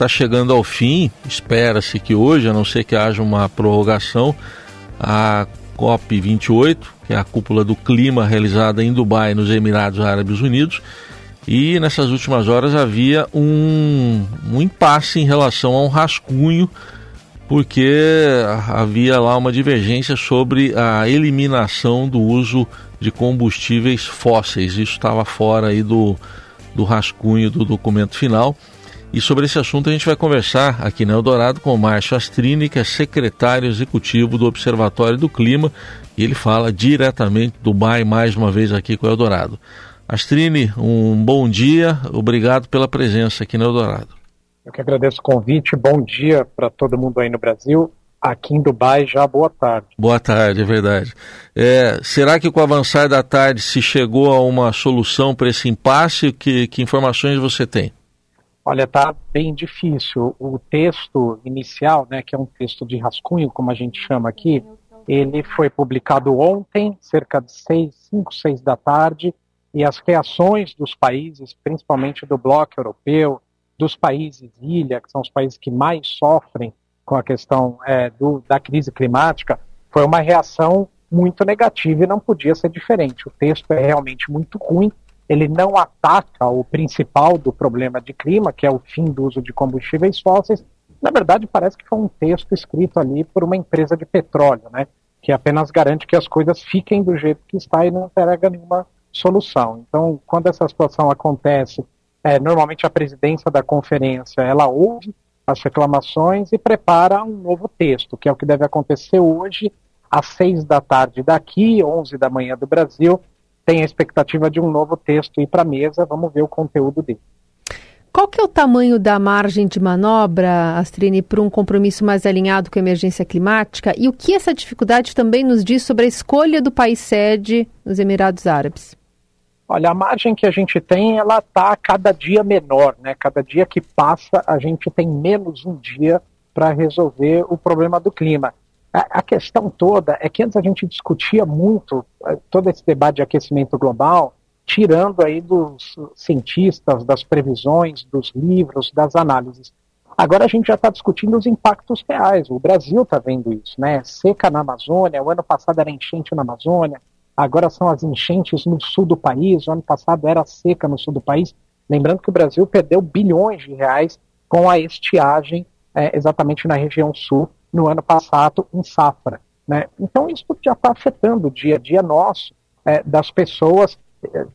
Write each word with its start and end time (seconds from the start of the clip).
está 0.00 0.08
chegando 0.08 0.50
ao 0.54 0.64
fim, 0.64 1.10
espera-se 1.28 1.98
que 2.00 2.14
hoje, 2.14 2.48
a 2.48 2.54
não 2.54 2.64
ser 2.64 2.84
que 2.84 2.96
haja 2.96 3.22
uma 3.22 3.50
prorrogação, 3.50 4.34
a 4.98 5.46
COP28, 5.76 6.78
que 7.06 7.12
é 7.12 7.16
a 7.16 7.24
cúpula 7.24 7.62
do 7.62 7.76
clima 7.76 8.26
realizada 8.26 8.82
em 8.82 8.94
Dubai, 8.94 9.34
nos 9.34 9.50
Emirados 9.50 10.00
Árabes 10.00 10.40
Unidos, 10.40 10.80
e 11.46 11.78
nessas 11.78 12.08
últimas 12.08 12.48
horas 12.48 12.74
havia 12.74 13.26
um, 13.34 14.24
um 14.50 14.62
impasse 14.62 15.20
em 15.20 15.26
relação 15.26 15.74
a 15.74 15.84
um 15.84 15.88
rascunho, 15.88 16.70
porque 17.46 17.92
havia 18.68 19.20
lá 19.20 19.36
uma 19.36 19.52
divergência 19.52 20.16
sobre 20.16 20.72
a 20.74 21.06
eliminação 21.10 22.08
do 22.08 22.20
uso 22.20 22.66
de 22.98 23.10
combustíveis 23.10 24.06
fósseis. 24.06 24.78
Isso 24.78 24.92
estava 24.92 25.26
fora 25.26 25.66
aí 25.66 25.82
do, 25.82 26.16
do 26.74 26.84
rascunho 26.84 27.50
do 27.50 27.66
documento 27.66 28.16
final. 28.16 28.56
E 29.12 29.20
sobre 29.20 29.46
esse 29.46 29.58
assunto 29.58 29.88
a 29.88 29.92
gente 29.92 30.06
vai 30.06 30.14
conversar 30.14 30.80
aqui 30.80 31.04
no 31.04 31.12
Eldorado 31.12 31.60
com 31.60 31.74
o 31.74 31.78
Márcio 31.78 32.16
Astrini, 32.16 32.68
que 32.68 32.78
é 32.78 32.84
secretário 32.84 33.68
executivo 33.68 34.38
do 34.38 34.46
Observatório 34.46 35.18
do 35.18 35.28
Clima, 35.28 35.72
e 36.16 36.22
ele 36.22 36.34
fala 36.34 36.72
diretamente 36.72 37.56
do 37.60 37.72
Dubai 37.72 38.04
mais 38.04 38.36
uma 38.36 38.52
vez 38.52 38.72
aqui 38.72 38.96
com 38.96 39.08
o 39.08 39.10
Eldorado. 39.10 39.58
Astrini, 40.08 40.72
um 40.78 41.16
bom 41.24 41.48
dia, 41.48 41.98
obrigado 42.12 42.68
pela 42.68 42.86
presença 42.86 43.42
aqui 43.42 43.58
no 43.58 43.64
Eldorado. 43.64 44.08
Eu 44.64 44.70
que 44.70 44.80
agradeço 44.80 45.18
o 45.18 45.22
convite, 45.22 45.74
bom 45.74 46.04
dia 46.04 46.44
para 46.44 46.70
todo 46.70 46.96
mundo 46.96 47.18
aí 47.18 47.28
no 47.28 47.38
Brasil. 47.38 47.92
Aqui 48.20 48.54
em 48.54 48.62
Dubai 48.62 49.06
já 49.08 49.26
boa 49.26 49.50
tarde. 49.50 49.88
Boa 49.98 50.20
tarde, 50.20 50.60
é 50.60 50.64
verdade. 50.64 51.14
É, 51.56 51.98
será 52.02 52.38
que 52.38 52.50
com 52.50 52.60
o 52.60 52.62
avançar 52.62 53.08
da 53.08 53.24
tarde 53.24 53.60
se 53.60 53.82
chegou 53.82 54.32
a 54.32 54.40
uma 54.40 54.72
solução 54.72 55.34
para 55.34 55.48
esse 55.48 55.68
impasse? 55.68 56.30
Que, 56.30 56.68
que 56.68 56.82
informações 56.82 57.38
você 57.38 57.66
tem? 57.66 57.92
Olha, 58.70 58.86
tá 58.86 59.12
bem 59.32 59.52
difícil. 59.52 60.36
O 60.38 60.56
texto 60.56 61.40
inicial, 61.44 62.06
né, 62.08 62.22
que 62.22 62.36
é 62.36 62.38
um 62.38 62.46
texto 62.46 62.86
de 62.86 62.96
rascunho, 62.98 63.50
como 63.50 63.68
a 63.68 63.74
gente 63.74 64.00
chama 64.00 64.28
aqui, 64.28 64.64
ele 65.08 65.42
foi 65.42 65.68
publicado 65.68 66.38
ontem, 66.38 66.96
cerca 67.00 67.40
de 67.40 67.50
6, 67.50 67.92
5, 67.92 68.32
6 68.32 68.60
da 68.60 68.76
tarde, 68.76 69.34
e 69.74 69.82
as 69.82 69.98
reações 69.98 70.72
dos 70.72 70.94
países, 70.94 71.52
principalmente 71.52 72.24
do 72.24 72.38
bloco 72.38 72.74
europeu, 72.78 73.42
dos 73.76 73.96
países 73.96 74.52
ilha, 74.62 75.00
que 75.00 75.10
são 75.10 75.20
os 75.20 75.28
países 75.28 75.58
que 75.58 75.68
mais 75.68 76.06
sofrem 76.06 76.72
com 77.04 77.16
a 77.16 77.24
questão 77.24 77.80
é, 77.84 78.08
do, 78.08 78.40
da 78.46 78.60
crise 78.60 78.92
climática, 78.92 79.58
foi 79.90 80.04
uma 80.04 80.20
reação 80.20 80.88
muito 81.10 81.44
negativa 81.44 82.04
e 82.04 82.06
não 82.06 82.20
podia 82.20 82.54
ser 82.54 82.70
diferente. 82.70 83.26
O 83.26 83.32
texto 83.32 83.68
é 83.72 83.84
realmente 83.84 84.30
muito 84.30 84.58
ruim, 84.58 84.92
ele 85.30 85.46
não 85.46 85.76
ataca 85.76 86.44
o 86.48 86.64
principal 86.64 87.38
do 87.38 87.52
problema 87.52 88.00
de 88.00 88.12
clima, 88.12 88.52
que 88.52 88.66
é 88.66 88.70
o 88.70 88.80
fim 88.80 89.04
do 89.04 89.26
uso 89.26 89.40
de 89.40 89.52
combustíveis 89.52 90.18
fósseis. 90.18 90.64
Na 91.00 91.12
verdade, 91.12 91.46
parece 91.46 91.78
que 91.78 91.86
foi 91.88 91.98
um 92.00 92.08
texto 92.08 92.52
escrito 92.52 92.98
ali 92.98 93.22
por 93.22 93.44
uma 93.44 93.56
empresa 93.56 93.96
de 93.96 94.04
petróleo, 94.04 94.64
né, 94.72 94.88
que 95.22 95.30
apenas 95.30 95.70
garante 95.70 96.04
que 96.04 96.16
as 96.16 96.26
coisas 96.26 96.60
fiquem 96.64 97.00
do 97.00 97.16
jeito 97.16 97.42
que 97.46 97.56
está 97.56 97.86
e 97.86 97.92
não 97.92 98.06
entrega 98.06 98.50
nenhuma 98.50 98.84
solução. 99.12 99.84
Então, 99.88 100.20
quando 100.26 100.48
essa 100.48 100.66
situação 100.66 101.08
acontece, 101.08 101.86
é, 102.24 102.40
normalmente 102.40 102.84
a 102.84 102.90
presidência 102.90 103.52
da 103.52 103.62
conferência 103.62 104.42
ela 104.42 104.66
ouve 104.66 105.14
as 105.46 105.62
reclamações 105.62 106.52
e 106.52 106.58
prepara 106.58 107.22
um 107.22 107.36
novo 107.36 107.68
texto, 107.68 108.16
que 108.16 108.28
é 108.28 108.32
o 108.32 108.36
que 108.36 108.44
deve 108.44 108.64
acontecer 108.64 109.20
hoje 109.20 109.72
às 110.10 110.26
seis 110.26 110.64
da 110.64 110.80
tarde 110.80 111.22
daqui, 111.22 111.84
onze 111.84 112.18
da 112.18 112.28
manhã 112.28 112.58
do 112.58 112.66
Brasil, 112.66 113.20
tem 113.70 113.82
a 113.82 113.84
expectativa 113.84 114.50
de 114.50 114.60
um 114.60 114.68
novo 114.68 114.96
texto 114.96 115.40
ir 115.40 115.46
para 115.46 115.62
a 115.62 115.64
mesa, 115.64 116.04
vamos 116.04 116.32
ver 116.32 116.42
o 116.42 116.48
conteúdo 116.48 117.02
dele. 117.02 117.20
Qual 118.12 118.26
que 118.26 118.40
é 118.40 118.42
o 118.42 118.48
tamanho 118.48 118.98
da 118.98 119.16
margem 119.16 119.68
de 119.68 119.78
manobra, 119.78 120.76
Astrini, 120.76 121.22
para 121.22 121.40
um 121.40 121.48
compromisso 121.48 122.04
mais 122.04 122.26
alinhado 122.26 122.68
com 122.68 122.80
a 122.80 122.82
emergência 122.82 123.24
climática? 123.24 123.94
E 123.96 124.08
o 124.08 124.12
que 124.12 124.34
essa 124.34 124.52
dificuldade 124.52 125.14
também 125.14 125.44
nos 125.44 125.62
diz 125.62 125.84
sobre 125.84 126.04
a 126.04 126.08
escolha 126.08 126.60
do 126.60 126.72
país 126.72 126.98
sede 126.98 127.68
nos 127.84 128.00
Emirados 128.00 128.44
Árabes? 128.44 128.96
Olha, 129.68 129.90
a 129.90 129.94
margem 129.94 130.34
que 130.34 130.46
a 130.46 130.50
gente 130.50 130.80
tem, 130.80 131.16
ela 131.18 131.38
está 131.38 131.76
cada 131.76 132.10
dia 132.10 132.42
menor, 132.42 132.96
né? 133.00 133.14
Cada 133.16 133.40
dia 133.40 133.64
que 133.64 133.80
passa, 133.80 134.42
a 134.44 134.58
gente 134.58 134.90
tem 134.90 135.06
menos 135.06 135.64
um 135.64 135.76
dia 135.76 136.20
para 136.52 136.72
resolver 136.72 137.44
o 137.48 137.56
problema 137.56 138.00
do 138.00 138.10
clima. 138.10 138.52
A, 138.92 139.22
questão 139.22 139.70
toda 139.70 140.18
é 140.20 140.28
que 140.28 140.42
antes 140.42 140.56
a 140.56 140.60
gente 140.60 140.84
discutia 140.84 141.46
muito 141.46 142.04
eh, 142.26 142.36
todo 142.50 142.68
esse 142.68 142.84
debate 142.84 143.16
de 143.16 143.22
aquecimento 143.22 143.78
global, 143.78 144.34
tirando 144.66 145.24
aí 145.24 145.40
dos 145.40 145.96
cientistas, 146.16 147.04
das 147.04 147.22
previsões, 147.22 148.04
dos 148.04 148.32
livros, 148.34 148.90
das 148.92 149.14
análises. 149.14 149.72
Agora 150.18 150.44
a 150.44 150.48
gente 150.48 150.66
já 150.66 150.74
está 150.74 150.90
discutindo 150.90 151.36
os 151.38 151.46
impactos 151.46 152.04
reais. 152.08 152.50
O 152.50 152.58
Brasil 152.58 153.02
está 153.02 153.20
vendo 153.20 153.52
isso, 153.52 153.80
né? 153.80 154.02
Seca 154.02 154.50
na 154.50 154.60
Amazônia, 154.60 155.22
o 155.22 155.30
ano 155.30 155.42
passado 155.42 155.78
era 155.78 155.90
enchente 155.90 156.34
na 156.34 156.42
Amazônia, 156.42 157.00
agora 157.36 157.70
são 157.70 157.88
as 157.88 158.02
enchentes 158.02 158.66
no 158.66 158.80
sul 158.80 159.06
do 159.06 159.16
país, 159.16 159.68
o 159.68 159.72
ano 159.72 159.82
passado 159.82 160.26
era 160.26 160.44
seca 160.44 160.88
no 160.88 160.98
sul 160.98 161.14
do 161.14 161.20
país. 161.20 161.54
Lembrando 161.88 162.20
que 162.20 162.28
o 162.28 162.32
Brasil 162.32 162.66
perdeu 162.66 163.00
bilhões 163.00 163.62
de 163.62 163.72
reais 163.72 164.18
com 164.48 164.68
a 164.68 164.78
estiagem 164.80 165.64
é, 165.94 166.16
exatamente 166.16 166.66
na 166.66 166.74
região 166.74 167.14
sul 167.14 167.48
no 167.72 167.88
ano 167.88 168.02
passado 168.02 168.66
em 168.72 168.82
safra. 168.82 169.40
Né? 169.66 169.86
Então 169.98 170.28
isso 170.28 170.44
já 170.64 170.72
está 170.72 170.92
afetando 170.92 171.48
o 171.48 171.50
dia 171.50 171.76
a 171.76 171.78
dia 171.78 172.02
nosso, 172.02 172.54
é, 172.84 173.02
das 173.02 173.30
pessoas. 173.30 173.98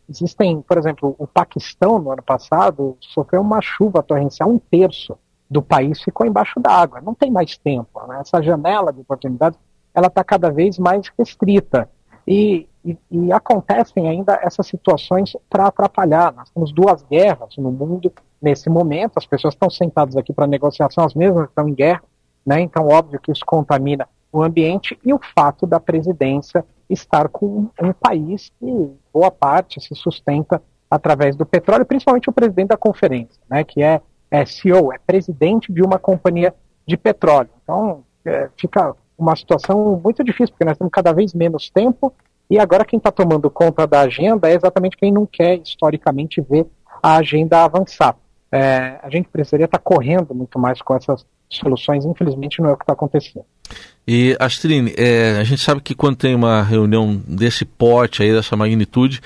Existem, 0.09 0.61
por 0.61 0.77
exemplo, 0.77 1.15
o 1.17 1.25
Paquistão 1.25 1.97
no 1.97 2.11
ano 2.11 2.21
passado 2.21 2.97
sofreu 2.99 3.41
uma 3.41 3.61
chuva 3.61 4.03
torrencial, 4.03 4.49
um 4.49 4.59
terço 4.59 5.17
do 5.49 5.61
país 5.61 6.01
ficou 6.01 6.25
embaixo 6.25 6.59
d'água. 6.59 7.01
Não 7.01 7.13
tem 7.13 7.31
mais 7.31 7.57
tempo. 7.57 8.05
Né? 8.07 8.19
Essa 8.19 8.41
janela 8.41 8.91
de 8.91 9.01
oportunidades 9.01 9.57
ela 9.93 10.07
está 10.07 10.23
cada 10.23 10.51
vez 10.51 10.77
mais 10.77 11.09
restrita. 11.17 11.89
E, 12.27 12.67
e, 12.83 12.97
e 13.09 13.31
acontecem 13.31 14.09
ainda 14.09 14.39
essas 14.41 14.67
situações 14.67 15.37
para 15.49 15.67
atrapalhar. 15.67 16.33
Nós 16.33 16.49
temos 16.49 16.71
duas 16.73 17.03
guerras 17.03 17.55
no 17.57 17.71
mundo 17.71 18.11
nesse 18.41 18.69
momento, 18.69 19.13
as 19.17 19.25
pessoas 19.25 19.53
estão 19.53 19.69
sentadas 19.69 20.15
aqui 20.15 20.33
para 20.33 20.45
negociação, 20.45 21.03
as 21.03 21.13
mesmas 21.13 21.49
estão 21.49 21.67
em 21.67 21.73
guerra, 21.73 22.03
né? 22.45 22.61
Então, 22.61 22.87
óbvio 22.87 23.19
que 23.19 23.31
isso 23.31 23.45
contamina 23.45 24.07
o 24.31 24.43
ambiente 24.43 24.99
e 25.03 25.13
o 25.13 25.19
fato 25.35 25.65
da 25.65 25.79
presidência 25.79 26.65
estar 26.89 27.29
com 27.29 27.69
um 27.81 27.93
país 27.93 28.51
que 28.59 28.91
boa 29.13 29.31
parte 29.31 29.81
se 29.81 29.95
sustenta 29.95 30.61
através 30.89 31.35
do 31.35 31.45
petróleo, 31.45 31.85
principalmente 31.85 32.29
o 32.29 32.33
presidente 32.33 32.67
da 32.67 32.77
conferência, 32.77 33.41
né? 33.49 33.63
Que 33.63 33.81
é, 33.81 34.01
é 34.29 34.45
CEO, 34.45 34.93
é 34.93 34.97
presidente 34.99 35.71
de 35.71 35.81
uma 35.81 35.97
companhia 35.97 36.53
de 36.85 36.95
petróleo. 36.95 37.49
Então, 37.63 38.03
é, 38.23 38.49
fica 38.57 38.95
uma 39.17 39.35
situação 39.35 39.99
muito 40.03 40.23
difícil, 40.23 40.49
porque 40.49 40.65
nós 40.65 40.77
temos 40.77 40.91
cada 40.91 41.13
vez 41.13 41.33
menos 41.33 41.69
tempo 41.69 42.13
e 42.49 42.59
agora 42.59 42.85
quem 42.85 42.97
está 42.97 43.11
tomando 43.11 43.49
conta 43.49 43.87
da 43.87 44.01
agenda 44.01 44.49
é 44.49 44.53
exatamente 44.53 44.97
quem 44.97 45.11
não 45.11 45.25
quer 45.25 45.57
historicamente 45.57 46.41
ver 46.41 46.67
a 47.01 47.17
agenda 47.17 47.63
avançar. 47.63 48.15
É, 48.51 48.99
a 49.01 49.09
gente 49.09 49.27
precisaria 49.29 49.65
estar 49.65 49.79
tá 49.79 49.83
correndo 49.83 50.33
muito 50.35 50.59
mais 50.59 50.81
com 50.81 50.95
essas 50.95 51.25
soluções, 51.49 52.05
infelizmente 52.05 52.61
não 52.61 52.69
é 52.69 52.73
o 52.73 52.77
que 52.77 52.83
está 52.83 52.93
acontecendo. 52.93 53.45
E 54.07 54.35
Astrine, 54.39 54.93
é, 54.97 55.37
a 55.39 55.43
gente 55.43 55.61
sabe 55.61 55.81
que 55.81 55.95
quando 55.95 56.15
tem 56.15 56.35
uma 56.35 56.61
reunião 56.61 57.21
desse 57.27 57.65
porte 57.65 58.21
aí, 58.21 58.31
dessa 58.31 58.55
magnitude, 58.55 59.19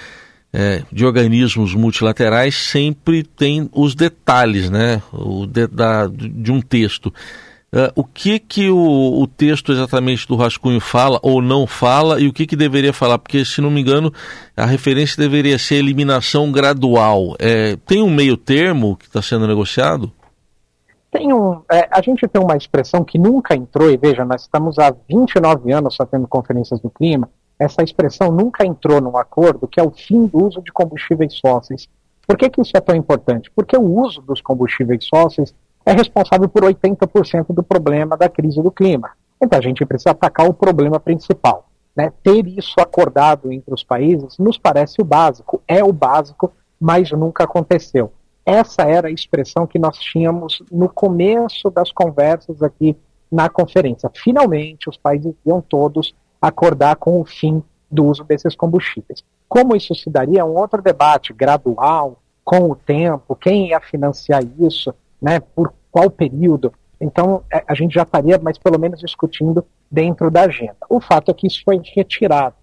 é, 0.53 0.83
de 0.91 1.05
organismos 1.05 1.75
multilaterais, 1.75 2.55
sempre 2.55 3.23
tem 3.23 3.69
os 3.73 3.93
detalhes 3.93 4.69
né, 4.69 5.01
o 5.11 5.45
de, 5.45 5.67
da, 5.67 6.07
de 6.07 6.51
um 6.51 6.61
texto. 6.61 7.13
Uh, 7.71 7.93
o 7.93 8.03
que 8.03 8.39
que 8.39 8.67
o, 8.67 9.21
o, 9.21 9.27
texto 9.27 9.71
exatamente 9.71 10.27
do 10.27 10.35
rascunho 10.35 10.79
fala 10.79 11.19
ou 11.21 11.39
não 11.39 11.67
fala 11.67 12.19
e 12.19 12.27
o 12.27 12.33
que 12.33 12.47
que 12.47 12.55
deveria 12.55 12.91
falar? 12.91 13.19
Porque, 13.19 13.45
se 13.45 13.61
não 13.61 13.69
me 13.69 13.79
engano, 13.79 14.11
a 14.57 14.65
referência 14.65 15.21
deveria 15.21 15.59
ser 15.59 15.75
eliminação 15.75 16.51
gradual. 16.51 17.35
É, 17.37 17.77
tem 17.85 18.01
um 18.01 18.09
meio 18.09 18.35
termo 18.35 18.97
que 18.97 19.05
está 19.05 19.21
sendo 19.21 19.45
negociado? 19.45 20.11
Tem 21.11 21.33
um, 21.33 21.61
é, 21.71 21.87
a 21.89 22.01
gente 22.01 22.27
tem 22.27 22.41
uma 22.41 22.55
expressão 22.55 23.03
que 23.03 23.17
nunca 23.17 23.55
entrou, 23.55 23.89
e 23.89 23.97
veja, 23.97 24.23
nós 24.23 24.41
estamos 24.41 24.77
há 24.77 24.93
29 25.07 25.71
anos 25.71 25.95
fazendo 25.95 26.27
conferências 26.27 26.79
do 26.79 26.89
clima, 26.89 27.29
essa 27.57 27.83
expressão 27.83 28.31
nunca 28.31 28.65
entrou 28.65 29.01
num 29.01 29.17
acordo, 29.17 29.67
que 29.67 29.79
é 29.79 29.83
o 29.83 29.91
fim 29.91 30.27
do 30.27 30.45
uso 30.45 30.61
de 30.61 30.71
combustíveis 30.71 31.37
fósseis. 31.39 31.89
Por 32.25 32.37
que, 32.37 32.49
que 32.49 32.61
isso 32.61 32.71
é 32.75 32.79
tão 32.79 32.95
importante? 32.95 33.51
Porque 33.53 33.75
o 33.75 33.83
uso 33.83 34.21
dos 34.21 34.39
combustíveis 34.39 35.07
fósseis 35.09 35.53
é 35.85 35.91
responsável 35.91 36.47
por 36.47 36.63
80% 36.63 37.47
do 37.49 37.63
problema 37.63 38.15
da 38.15 38.29
crise 38.29 38.61
do 38.61 38.71
clima. 38.71 39.11
Então 39.41 39.57
a 39.57 39.61
gente 39.61 39.85
precisa 39.85 40.11
atacar 40.11 40.47
o 40.47 40.53
problema 40.53 40.99
principal. 40.99 41.65
Né? 41.95 42.13
Ter 42.23 42.47
isso 42.47 42.75
acordado 42.79 43.51
entre 43.51 43.73
os 43.73 43.83
países 43.83 44.37
nos 44.37 44.57
parece 44.57 45.01
o 45.01 45.05
básico, 45.05 45.61
é 45.67 45.83
o 45.83 45.91
básico, 45.91 46.53
mas 46.79 47.11
nunca 47.11 47.43
aconteceu. 47.43 48.13
Essa 48.49 48.81
era 48.81 49.09
a 49.09 49.11
expressão 49.11 49.67
que 49.67 49.77
nós 49.77 49.99
tínhamos 49.99 50.63
no 50.71 50.89
começo 50.89 51.69
das 51.69 51.91
conversas 51.91 52.63
aqui 52.63 52.97
na 53.31 53.47
conferência. 53.47 54.09
Finalmente, 54.15 54.89
os 54.89 54.97
países 54.97 55.35
iam 55.45 55.61
todos 55.61 56.15
acordar 56.41 56.95
com 56.95 57.21
o 57.21 57.25
fim 57.25 57.63
do 57.91 58.05
uso 58.05 58.23
desses 58.23 58.55
combustíveis. 58.55 59.23
Como 59.47 59.75
isso 59.75 59.93
se 59.93 60.09
daria? 60.09 60.39
É 60.39 60.43
um 60.43 60.57
outro 60.57 60.81
debate 60.81 61.31
gradual, 61.31 62.17
com 62.43 62.71
o 62.71 62.75
tempo, 62.75 63.35
quem 63.35 63.67
ia 63.67 63.79
financiar 63.79 64.41
isso, 64.59 64.95
né, 65.21 65.39
por 65.39 65.71
qual 65.91 66.09
período. 66.09 66.73
Então, 66.99 67.43
é, 67.53 67.63
a 67.67 67.75
gente 67.75 67.93
já 67.93 68.01
estaria, 68.01 68.39
mas 68.41 68.57
pelo 68.57 68.79
menos 68.79 68.99
discutindo 68.99 69.63
dentro 69.91 70.31
da 70.31 70.41
agenda. 70.45 70.77
O 70.89 70.99
fato 70.99 71.29
é 71.29 71.35
que 71.35 71.45
isso 71.45 71.61
foi 71.63 71.79
retirado. 71.95 72.55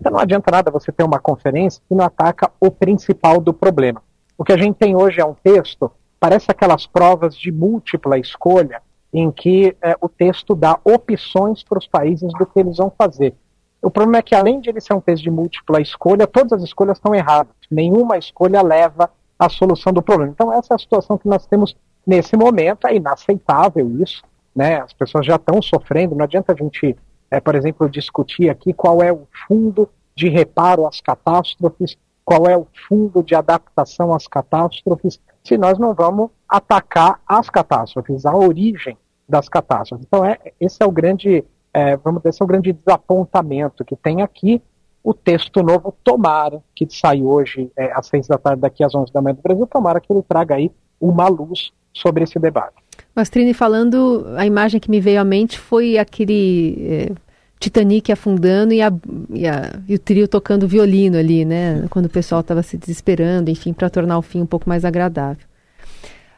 Então, 0.00 0.10
não 0.10 0.18
adianta 0.18 0.50
nada 0.50 0.68
você 0.72 0.90
ter 0.90 1.04
uma 1.04 1.20
conferência 1.20 1.80
que 1.88 1.94
não 1.94 2.04
ataca 2.04 2.50
o 2.60 2.72
principal 2.72 3.40
do 3.40 3.54
problema. 3.54 4.02
O 4.38 4.44
que 4.44 4.52
a 4.52 4.56
gente 4.56 4.76
tem 4.76 4.94
hoje 4.94 5.20
é 5.20 5.24
um 5.24 5.34
texto, 5.34 5.90
parece 6.20 6.46
aquelas 6.48 6.86
provas 6.86 7.36
de 7.36 7.50
múltipla 7.50 8.16
escolha, 8.16 8.80
em 9.12 9.32
que 9.32 9.76
é, 9.82 9.96
o 10.00 10.08
texto 10.08 10.54
dá 10.54 10.78
opções 10.84 11.64
para 11.64 11.78
os 11.78 11.88
países 11.88 12.32
do 12.38 12.46
que 12.46 12.60
eles 12.60 12.76
vão 12.76 12.88
fazer. 12.96 13.34
O 13.82 13.90
problema 13.90 14.18
é 14.18 14.22
que, 14.22 14.36
além 14.36 14.60
de 14.60 14.70
ele 14.70 14.80
ser 14.80 14.94
um 14.94 15.00
texto 15.00 15.24
de 15.24 15.30
múltipla 15.30 15.80
escolha, 15.80 16.24
todas 16.24 16.52
as 16.52 16.62
escolhas 16.62 16.98
estão 16.98 17.12
erradas. 17.12 17.52
Nenhuma 17.68 18.16
escolha 18.16 18.62
leva 18.62 19.10
à 19.36 19.48
solução 19.48 19.92
do 19.92 20.02
problema. 20.02 20.32
Então, 20.32 20.52
essa 20.52 20.74
é 20.74 20.76
a 20.76 20.78
situação 20.78 21.18
que 21.18 21.28
nós 21.28 21.44
temos 21.46 21.76
nesse 22.06 22.36
momento. 22.36 22.86
É 22.86 22.94
inaceitável 22.94 23.90
isso. 24.00 24.22
Né? 24.54 24.80
As 24.80 24.92
pessoas 24.92 25.26
já 25.26 25.36
estão 25.36 25.60
sofrendo. 25.60 26.14
Não 26.14 26.24
adianta 26.24 26.52
a 26.52 26.56
gente, 26.56 26.96
é, 27.30 27.40
por 27.40 27.54
exemplo, 27.54 27.88
discutir 27.88 28.50
aqui 28.50 28.72
qual 28.72 29.02
é 29.02 29.12
o 29.12 29.26
fundo 29.46 29.88
de 30.14 30.28
reparo 30.28 30.86
às 30.86 31.00
catástrofes, 31.00 31.96
qual 32.28 32.46
é 32.46 32.54
o 32.54 32.66
fundo 32.86 33.22
de 33.22 33.34
adaptação 33.34 34.12
às 34.12 34.26
catástrofes, 34.26 35.18
se 35.42 35.56
nós 35.56 35.78
não 35.78 35.94
vamos 35.94 36.28
atacar 36.46 37.18
as 37.26 37.48
catástrofes, 37.48 38.26
a 38.26 38.36
origem 38.36 38.98
das 39.26 39.48
catástrofes. 39.48 40.04
Então, 40.06 40.22
é, 40.22 40.38
esse 40.60 40.82
é 40.82 40.84
o 40.84 40.90
grande 40.90 41.42
é, 41.72 41.96
vamos 41.96 42.20
dizer, 42.20 42.28
esse 42.28 42.42
é 42.42 42.44
o 42.44 42.48
grande 42.48 42.70
desapontamento 42.70 43.82
que 43.82 43.96
tem 43.96 44.20
aqui. 44.20 44.60
O 45.02 45.14
texto 45.14 45.62
novo, 45.62 45.94
tomara, 46.04 46.62
que 46.74 46.86
sai 46.90 47.22
hoje 47.22 47.70
é, 47.74 47.90
às 47.92 48.08
seis 48.08 48.26
da 48.26 48.36
tarde, 48.36 48.60
daqui 48.60 48.84
às 48.84 48.94
onze 48.94 49.10
da 49.10 49.22
manhã 49.22 49.34
do 49.34 49.40
Brasil, 49.40 49.66
tomara 49.66 49.98
que 49.98 50.12
ele 50.12 50.22
traga 50.22 50.56
aí 50.56 50.70
uma 51.00 51.28
luz 51.28 51.70
sobre 51.94 52.24
esse 52.24 52.38
debate. 52.38 52.74
Mastrini, 53.16 53.54
falando, 53.54 54.26
a 54.36 54.44
imagem 54.44 54.78
que 54.78 54.90
me 54.90 55.00
veio 55.00 55.18
à 55.18 55.24
mente 55.24 55.58
foi 55.58 55.96
aquele 55.96 56.76
é, 56.90 57.27
Titanic 57.58 58.12
afundando 58.12 58.72
e, 58.72 58.80
a, 58.80 58.92
e, 59.30 59.46
a, 59.46 59.72
e, 59.88 59.94
o 59.94 59.98
trio 59.98 60.28
tocando 60.28 60.68
violino 60.68 61.18
ali, 61.18 61.44
né? 61.44 61.84
Quando 61.90 62.06
o 62.06 62.10
pessoal 62.10 62.40
estava 62.40 62.62
se 62.62 62.76
desesperando, 62.76 63.50
enfim, 63.50 63.72
para 63.72 63.90
tornar 63.90 64.18
o 64.18 64.22
fim 64.22 64.40
um 64.40 64.46
pouco 64.46 64.68
mais 64.68 64.84
agradável. 64.84 65.46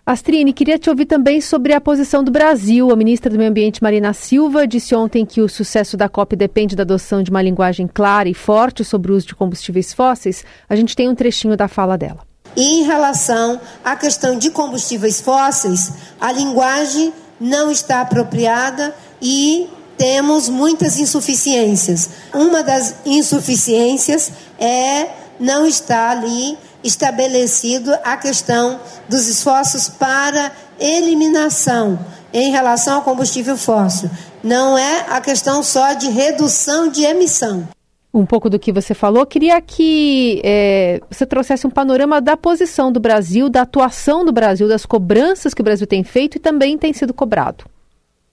Astrine, 0.05 0.53
queria 0.53 0.79
te 0.79 0.89
ouvir 0.91 1.05
também 1.05 1.41
sobre 1.41 1.73
a 1.73 1.81
posição 1.81 2.25
do 2.25 2.31
Brasil. 2.31 2.91
A 2.91 2.97
ministra 2.97 3.31
do 3.31 3.39
Meio 3.39 3.51
Ambiente, 3.51 3.83
Marina 3.83 4.13
Silva, 4.13 4.67
disse 4.67 4.95
ontem 4.95 5.25
que 5.27 5.41
o 5.41 5.49
sucesso 5.49 5.97
da 5.97 6.09
COP 6.09 6.35
depende 6.35 6.75
da 6.75 6.83
adoção 6.83 7.23
de 7.23 7.31
uma 7.31 7.43
linguagem 7.43 7.87
clara 7.87 8.29
e 8.29 8.35
forte 8.35 8.83
sobre 8.83 9.13
o 9.13 9.15
uso 9.15 9.29
de 9.29 9.35
combustíveis 9.35 9.93
fósseis. 9.93 10.45
A 10.69 10.75
gente 10.75 10.97
tem 10.97 11.09
um 11.09 11.15
trechinho 11.15 11.57
da 11.57 11.69
fala 11.69 11.97
dela. 11.97 12.21
Em 12.57 12.83
relação 12.85 13.61
à 13.85 13.95
questão 13.95 14.37
de 14.37 14.51
combustíveis 14.51 15.21
fósseis, 15.21 15.93
a 16.21 16.33
linguagem 16.33 17.13
não 17.41 17.71
está 17.71 18.01
apropriada 18.01 18.93
e 19.23 19.69
temos 20.01 20.49
muitas 20.49 20.99
insuficiências. 20.99 22.09
Uma 22.33 22.63
das 22.63 22.95
insuficiências 23.05 24.33
é 24.59 25.09
não 25.39 25.67
estar 25.67 26.17
ali 26.17 26.57
estabelecido 26.83 27.93
a 28.03 28.17
questão 28.17 28.81
dos 29.11 29.29
esforços 29.29 29.91
para 29.91 30.53
eliminação 30.79 31.99
em 32.33 32.51
relação 32.51 32.95
ao 32.95 33.03
combustível 33.03 33.59
fóssil. 33.59 34.09
Não 34.43 34.79
é 34.79 35.05
a 35.11 35.21
questão 35.21 35.63
só 35.63 35.93
de 35.93 36.09
redução 36.09 36.89
de 36.89 37.05
emissão. 37.05 37.69
Um 38.13 38.25
pouco 38.25 38.49
do 38.49 38.59
que 38.59 38.73
você 38.73 38.95
falou, 38.95 39.27
queria 39.27 39.61
que 39.61 40.41
é, 40.43 40.99
você 41.11 41.27
trouxesse 41.27 41.67
um 41.67 41.71
panorama 41.71 42.23
da 42.23 42.39
posição 42.39 42.91
do 42.91 42.99
Brasil, 42.99 43.51
da 43.51 43.61
atuação 43.61 44.25
do 44.25 44.33
Brasil, 44.33 44.67
das 44.67 44.87
cobranças 44.87 45.53
que 45.53 45.61
o 45.61 45.65
Brasil 45.65 45.87
tem 45.87 46.03
feito 46.03 46.37
e 46.37 46.41
também 46.41 46.79
tem 46.79 46.95
sido 46.95 47.13
cobrado. 47.13 47.67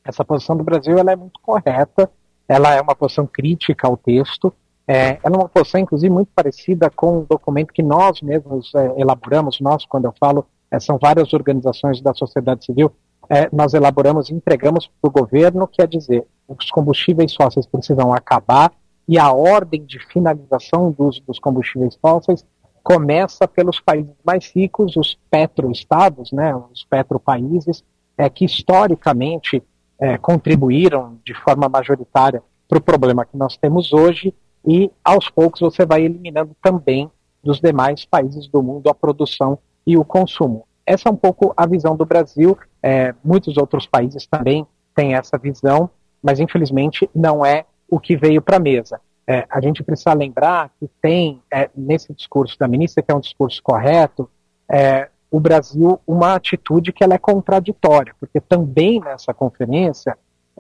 Essa 0.07 0.23
posição 0.23 0.55
do 0.55 0.63
Brasil 0.63 0.97
ela 0.97 1.11
é 1.11 1.15
muito 1.15 1.39
correta, 1.41 2.09
ela 2.47 2.73
é 2.73 2.81
uma 2.81 2.95
posição 2.95 3.27
crítica 3.27 3.87
ao 3.87 3.97
texto, 3.97 4.53
é, 4.87 5.19
ela 5.21 5.35
é 5.35 5.37
uma 5.39 5.49
posição, 5.49 5.81
inclusive, 5.81 6.13
muito 6.13 6.29
parecida 6.33 6.89
com 6.89 7.19
um 7.19 7.25
documento 7.25 7.73
que 7.73 7.83
nós 7.83 8.21
mesmos 8.21 8.73
é, 8.73 9.01
elaboramos, 9.01 9.59
nós, 9.59 9.85
quando 9.85 10.05
eu 10.05 10.13
falo, 10.17 10.45
é, 10.71 10.79
são 10.79 10.97
várias 10.97 11.33
organizações 11.33 11.99
da 11.99 12.13
sociedade 12.13 12.63
civil, 12.63 12.91
é, 13.29 13.49
nós 13.51 13.73
elaboramos 13.73 14.29
e 14.29 14.33
entregamos 14.33 14.89
para 15.01 15.09
o 15.09 15.11
governo, 15.11 15.67
quer 15.67 15.87
dizer, 15.87 16.25
os 16.47 16.71
combustíveis 16.71 17.35
fósseis 17.35 17.65
precisam 17.65 18.13
acabar 18.13 18.71
e 19.05 19.19
a 19.19 19.31
ordem 19.31 19.83
de 19.83 19.99
finalização 20.07 20.91
dos, 20.91 21.19
dos 21.19 21.37
combustíveis 21.37 21.97
fósseis 22.01 22.45
começa 22.81 23.45
pelos 23.45 23.81
países 23.81 24.13
mais 24.25 24.49
ricos, 24.55 24.95
os 24.95 25.17
petroestados, 25.29 26.31
né, 26.31 26.55
os 26.55 26.85
petropaíses, 26.85 27.83
é, 28.17 28.29
que 28.29 28.45
historicamente 28.45 29.61
é, 29.99 30.17
contribuíram 30.17 31.17
de 31.23 31.33
forma 31.33 31.67
majoritária 31.67 32.41
para 32.67 32.77
o 32.77 32.81
problema 32.81 33.25
que 33.25 33.37
nós 33.37 33.57
temos 33.57 33.93
hoje 33.93 34.33
e 34.65 34.91
aos 35.03 35.29
poucos 35.29 35.61
você 35.61 35.85
vai 35.85 36.03
eliminando 36.03 36.55
também 36.61 37.09
dos 37.43 37.59
demais 37.59 38.05
países 38.05 38.47
do 38.47 38.61
mundo 38.61 38.89
a 38.89 38.93
produção 38.93 39.57
e 39.85 39.97
o 39.97 40.03
consumo. 40.03 40.65
Essa 40.85 41.09
é 41.09 41.11
um 41.11 41.15
pouco 41.15 41.53
a 41.55 41.65
visão 41.65 41.95
do 41.95 42.05
Brasil. 42.05 42.57
É, 42.83 43.13
muitos 43.23 43.57
outros 43.57 43.87
países 43.87 44.27
também 44.27 44.67
têm 44.95 45.15
essa 45.15 45.37
visão, 45.37 45.89
mas 46.21 46.39
infelizmente 46.39 47.09
não 47.15 47.45
é 47.45 47.65
o 47.89 47.99
que 47.99 48.17
veio 48.17 48.41
para 48.41 48.57
a 48.57 48.59
mesa. 48.59 48.99
É, 49.25 49.45
a 49.49 49.59
gente 49.59 49.83
precisa 49.83 50.13
lembrar 50.13 50.71
que 50.79 50.89
tem 51.01 51.41
é, 51.51 51.69
nesse 51.75 52.13
discurso 52.13 52.57
da 52.57 52.67
ministra, 52.67 53.03
que 53.03 53.11
é 53.11 53.15
um 53.15 53.19
discurso 53.19 53.61
correto, 53.61 54.29
é, 54.69 55.09
o 55.29 55.39
Brasil 55.39 55.99
uma 56.07 56.33
atitude 56.35 56.93
que 56.93 57.03
ela 57.03 57.15
é 57.15 57.17
contraditória, 57.17 58.15
porque 58.19 58.39
também 58.39 58.99
nessa 58.99 59.33
conferência, 59.33 60.17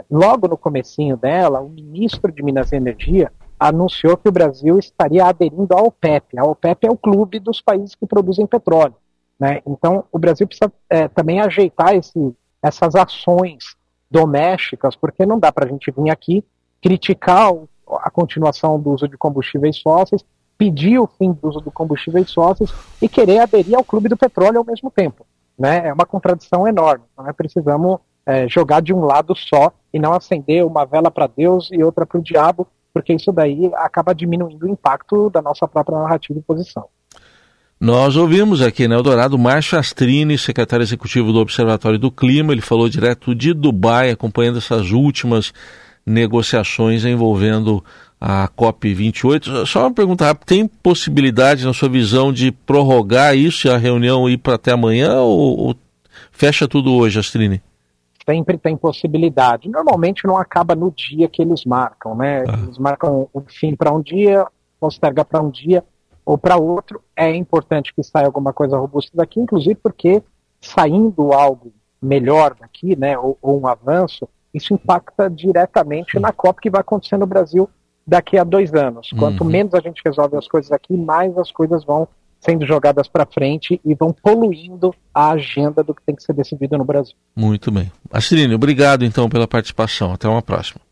logo 0.09 0.47
no 0.47 0.57
comecinho 0.57 1.15
dela, 1.15 1.61
o 1.61 1.69
ministro 1.69 2.31
de 2.31 2.43
Minas 2.43 2.71
e 2.71 2.75
Energia 2.75 3.31
anunciou 3.59 4.17
que 4.17 4.29
o 4.29 4.31
Brasil 4.31 4.77
estaria 4.77 5.25
aderindo 5.25 5.73
à 5.73 5.81
OPEP. 5.81 6.37
A 6.37 6.45
OPEP 6.45 6.85
é 6.85 6.91
o 6.91 6.97
clube 6.97 7.39
dos 7.39 7.59
países 7.61 7.95
que 7.95 8.05
produzem 8.05 8.45
petróleo. 8.45 8.95
Né? 9.39 9.61
Então, 9.65 10.03
o 10.11 10.19
Brasil 10.19 10.47
precisa 10.47 10.71
é, 10.89 11.07
também 11.07 11.39
ajeitar 11.39 11.95
esse, 11.95 12.35
essas 12.61 12.95
ações 12.95 13.75
domésticas, 14.09 14.95
porque 14.95 15.25
não 15.25 15.39
dá 15.39 15.51
para 15.51 15.65
a 15.65 15.69
gente 15.69 15.91
vir 15.91 16.09
aqui 16.09 16.43
criticar 16.81 17.51
o, 17.51 17.67
a 17.99 18.09
continuação 18.09 18.79
do 18.79 18.91
uso 18.91 19.07
de 19.07 19.17
combustíveis 19.17 19.81
fósseis, 19.81 20.23
pedir 20.57 20.99
o 20.99 21.07
fim 21.07 21.31
do 21.31 21.47
uso 21.47 21.61
de 21.61 21.69
combustíveis 21.71 22.33
fósseis 22.33 22.73
e 23.01 23.07
querer 23.07 23.39
aderir 23.39 23.75
ao 23.75 23.83
clube 23.83 24.09
do 24.09 24.17
petróleo 24.17 24.57
ao 24.57 24.65
mesmo 24.65 24.89
tempo. 24.89 25.25
Né? 25.57 25.87
É 25.87 25.93
uma 25.93 26.05
contradição 26.05 26.67
enorme. 26.67 27.03
Então, 27.13 27.25
precisamos 27.33 27.99
é, 28.25 28.47
jogar 28.47 28.81
de 28.81 28.93
um 28.93 29.05
lado 29.05 29.35
só 29.35 29.71
e 29.93 29.99
não 29.99 30.13
acender 30.13 30.65
uma 30.65 30.85
vela 30.85 31.09
para 31.09 31.27
Deus 31.27 31.69
e 31.71 31.83
outra 31.83 32.05
para 32.05 32.19
o 32.19 32.23
diabo, 32.23 32.67
porque 32.93 33.13
isso 33.13 33.31
daí 33.31 33.71
acaba 33.75 34.13
diminuindo 34.13 34.65
o 34.65 34.69
impacto 34.69 35.29
da 35.29 35.41
nossa 35.41 35.67
própria 35.67 35.99
narrativa 35.99 36.37
e 36.37 36.41
posição. 36.41 36.87
Nós 37.79 38.15
ouvimos 38.15 38.59
aqui, 38.59 38.87
né, 38.87 38.95
Eldorado, 38.95 39.37
Márcio 39.37 39.77
Astrini, 39.77 40.35
secretário 40.35 40.83
executivo 40.83 41.31
do 41.31 41.39
Observatório 41.39 41.99
do 41.99 42.11
Clima, 42.11 42.51
ele 42.51 42.61
falou 42.61 42.89
direto 42.89 43.35
de 43.35 43.53
Dubai, 43.53 44.09
acompanhando 44.09 44.57
essas 44.57 44.89
últimas 44.89 45.53
negociações 46.03 47.05
envolvendo 47.05 47.83
a 48.19 48.49
COP28. 48.49 49.65
Só 49.65 49.81
uma 49.81 49.93
pergunta 49.93 50.25
rápida, 50.25 50.45
tem 50.45 50.67
possibilidade, 50.67 51.65
na 51.65 51.73
sua 51.73 51.89
visão, 51.89 52.33
de 52.33 52.51
prorrogar 52.51 53.35
isso 53.35 53.67
e 53.67 53.71
a 53.71 53.77
reunião 53.77 54.29
ir 54.29 54.37
para 54.37 54.55
até 54.55 54.71
amanhã 54.71 55.21
ou, 55.21 55.59
ou 55.59 55.75
fecha 56.31 56.67
tudo 56.67 56.93
hoje, 56.93 57.19
Astrini? 57.19 57.61
sempre 58.29 58.57
tem 58.57 58.75
possibilidade. 58.75 59.69
Normalmente 59.69 60.27
não 60.27 60.37
acaba 60.37 60.75
no 60.75 60.91
dia 60.91 61.29
que 61.29 61.41
eles 61.41 61.63
marcam, 61.63 62.13
né? 62.13 62.43
Ah. 62.45 62.59
Eles 62.61 62.77
marcam 62.77 63.29
o 63.31 63.41
fim 63.47 63.73
para 63.73 63.93
um 63.93 64.01
dia, 64.01 64.45
posterga 64.79 65.23
para 65.23 65.41
um 65.41 65.49
dia 65.49 65.81
ou 66.25 66.37
para 66.37 66.57
outro. 66.57 67.01
É 67.15 67.33
importante 67.33 67.93
que 67.95 68.03
saia 68.03 68.25
alguma 68.25 68.51
coisa 68.51 68.77
robusta 68.77 69.11
daqui, 69.15 69.39
inclusive 69.39 69.75
porque 69.75 70.21
saindo 70.59 71.31
algo 71.31 71.71
melhor 72.01 72.53
daqui, 72.59 72.97
né, 72.97 73.17
ou, 73.17 73.37
ou 73.41 73.61
um 73.61 73.67
avanço, 73.67 74.27
isso 74.53 74.73
impacta 74.73 75.29
diretamente 75.29 76.19
na 76.19 76.33
COP 76.33 76.61
que 76.61 76.69
vai 76.69 76.81
acontecer 76.81 77.17
no 77.17 77.25
Brasil 77.25 77.69
daqui 78.07 78.37
a 78.37 78.43
dois 78.43 78.73
anos. 78.73 79.09
Quanto 79.17 79.43
uhum. 79.43 79.49
menos 79.49 79.73
a 79.73 79.81
gente 79.81 80.01
resolve 80.03 80.37
as 80.37 80.47
coisas 80.47 80.71
aqui, 80.71 80.95
mais 80.95 81.37
as 81.37 81.51
coisas 81.51 81.83
vão 81.83 82.07
sendo 82.39 82.65
jogadas 82.65 83.07
para 83.07 83.25
frente 83.25 83.81
e 83.83 83.93
vão 83.93 84.13
poluindo 84.13 84.93
a 85.13 85.31
agenda 85.31 85.83
do 85.83 85.93
que 85.93 86.01
tem 86.05 86.15
que 86.15 86.23
ser 86.23 86.33
decidido 86.33 86.77
no 86.77 86.85
Brasil. 86.85 87.15
Muito 87.35 87.71
bem. 87.71 87.91
Astrine, 88.11 88.53
obrigado 88.53 89.03
então 89.03 89.27
pela 89.27 89.47
participação. 89.47 90.13
Até 90.13 90.27
uma 90.27 90.41
próxima. 90.41 90.86